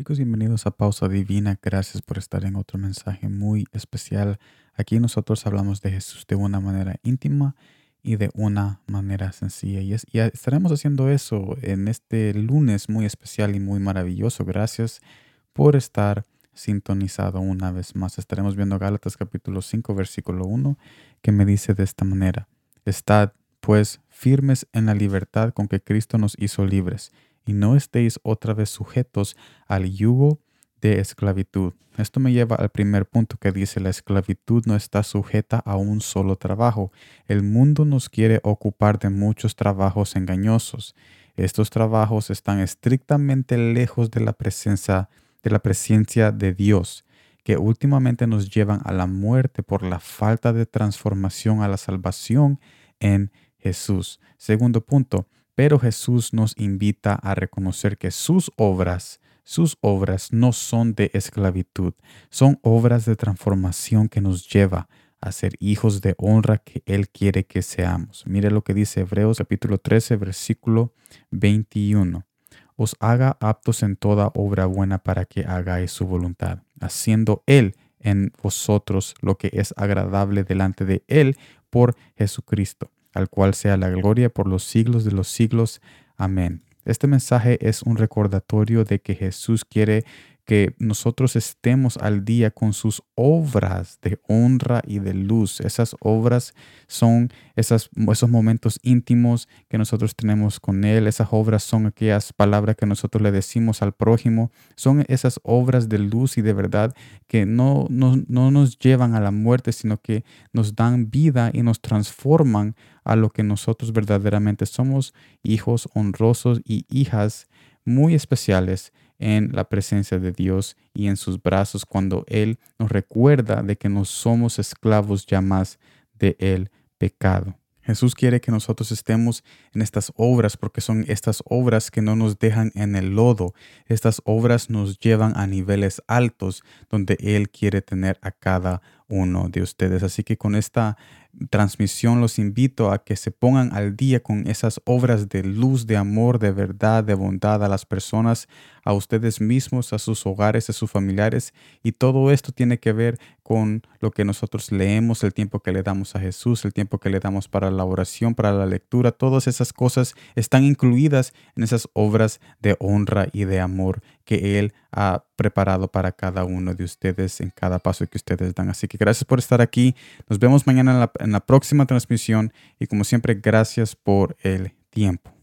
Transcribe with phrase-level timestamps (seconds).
[0.00, 1.58] Chicos, bienvenidos a Pausa Divina.
[1.62, 4.38] Gracias por estar en otro mensaje muy especial.
[4.72, 7.54] Aquí nosotros hablamos de Jesús de una manera íntima
[8.02, 9.82] y de una manera sencilla.
[9.82, 14.46] Y, estaremos haciendo eso en este lunes muy especial y muy maravilloso.
[14.46, 15.02] Gracias
[15.52, 16.24] por estar
[16.54, 18.18] sintonizado una vez más.
[18.18, 20.78] Estaremos viendo Gálatas capítulo 5, versículo 1,
[21.20, 22.48] que me dice de esta manera.
[22.86, 27.12] Estad, pues, firmes en la libertad con que Cristo nos hizo libres
[27.46, 29.36] y no estéis otra vez sujetos
[29.66, 30.40] al yugo
[30.80, 31.74] de esclavitud.
[31.98, 36.00] Esto me lleva al primer punto que dice la esclavitud no está sujeta a un
[36.00, 36.92] solo trabajo.
[37.26, 40.94] El mundo nos quiere ocupar de muchos trabajos engañosos.
[41.36, 45.08] Estos trabajos están estrictamente lejos de la presencia
[45.42, 47.04] de la presencia de Dios,
[47.44, 52.60] que últimamente nos llevan a la muerte por la falta de transformación a la salvación
[52.98, 54.20] en Jesús.
[54.36, 55.26] Segundo punto,
[55.60, 61.92] pero Jesús nos invita a reconocer que sus obras, sus obras no son de esclavitud,
[62.30, 64.88] son obras de transformación que nos lleva
[65.20, 68.24] a ser hijos de honra que Él quiere que seamos.
[68.26, 70.94] Mire lo que dice Hebreos capítulo 13, versículo
[71.30, 72.24] 21.
[72.76, 78.32] Os haga aptos en toda obra buena para que hagáis su voluntad, haciendo Él en
[78.42, 81.36] vosotros lo que es agradable delante de Él
[81.68, 85.80] por Jesucristo al cual sea la gloria por los siglos de los siglos.
[86.16, 86.62] Amén.
[86.84, 90.04] Este mensaje es un recordatorio de que Jesús quiere
[90.44, 95.60] que nosotros estemos al día con sus obras de honra y de luz.
[95.60, 96.54] Esas obras
[96.86, 97.90] son esos
[98.28, 101.06] momentos íntimos que nosotros tenemos con Él.
[101.06, 104.50] Esas obras son aquellas palabras que nosotros le decimos al prójimo.
[104.76, 106.94] Son esas obras de luz y de verdad
[107.26, 111.62] que no, no, no nos llevan a la muerte, sino que nos dan vida y
[111.62, 117.48] nos transforman a lo que nosotros verdaderamente somos, hijos honrosos y hijas
[117.84, 123.62] muy especiales en la presencia de Dios y en sus brazos cuando Él nos recuerda
[123.62, 125.78] de que no somos esclavos ya más
[126.18, 127.56] de el pecado.
[127.82, 129.42] Jesús quiere que nosotros estemos
[129.74, 133.54] en estas obras porque son estas obras que no nos dejan en el lodo.
[133.86, 139.62] Estas obras nos llevan a niveles altos donde Él quiere tener a cada uno de
[139.62, 140.02] ustedes.
[140.02, 140.96] Así que con esta
[141.48, 145.96] transmisión los invito a que se pongan al día con esas obras de luz, de
[145.96, 148.48] amor, de verdad, de bondad a las personas,
[148.84, 151.54] a ustedes mismos, a sus hogares, a sus familiares.
[151.82, 155.82] Y todo esto tiene que ver con lo que nosotros leemos, el tiempo que le
[155.82, 159.12] damos a Jesús, el tiempo que le damos para la oración, para la lectura.
[159.12, 164.72] Todas esas cosas están incluidas en esas obras de honra y de amor que Él
[164.92, 168.70] ha preparado para cada uno de ustedes en cada paso que ustedes dan.
[168.70, 169.96] Así que gracias por estar aquí.
[170.28, 174.72] Nos vemos mañana en la, en la próxima transmisión y como siempre, gracias por el
[174.90, 175.39] tiempo.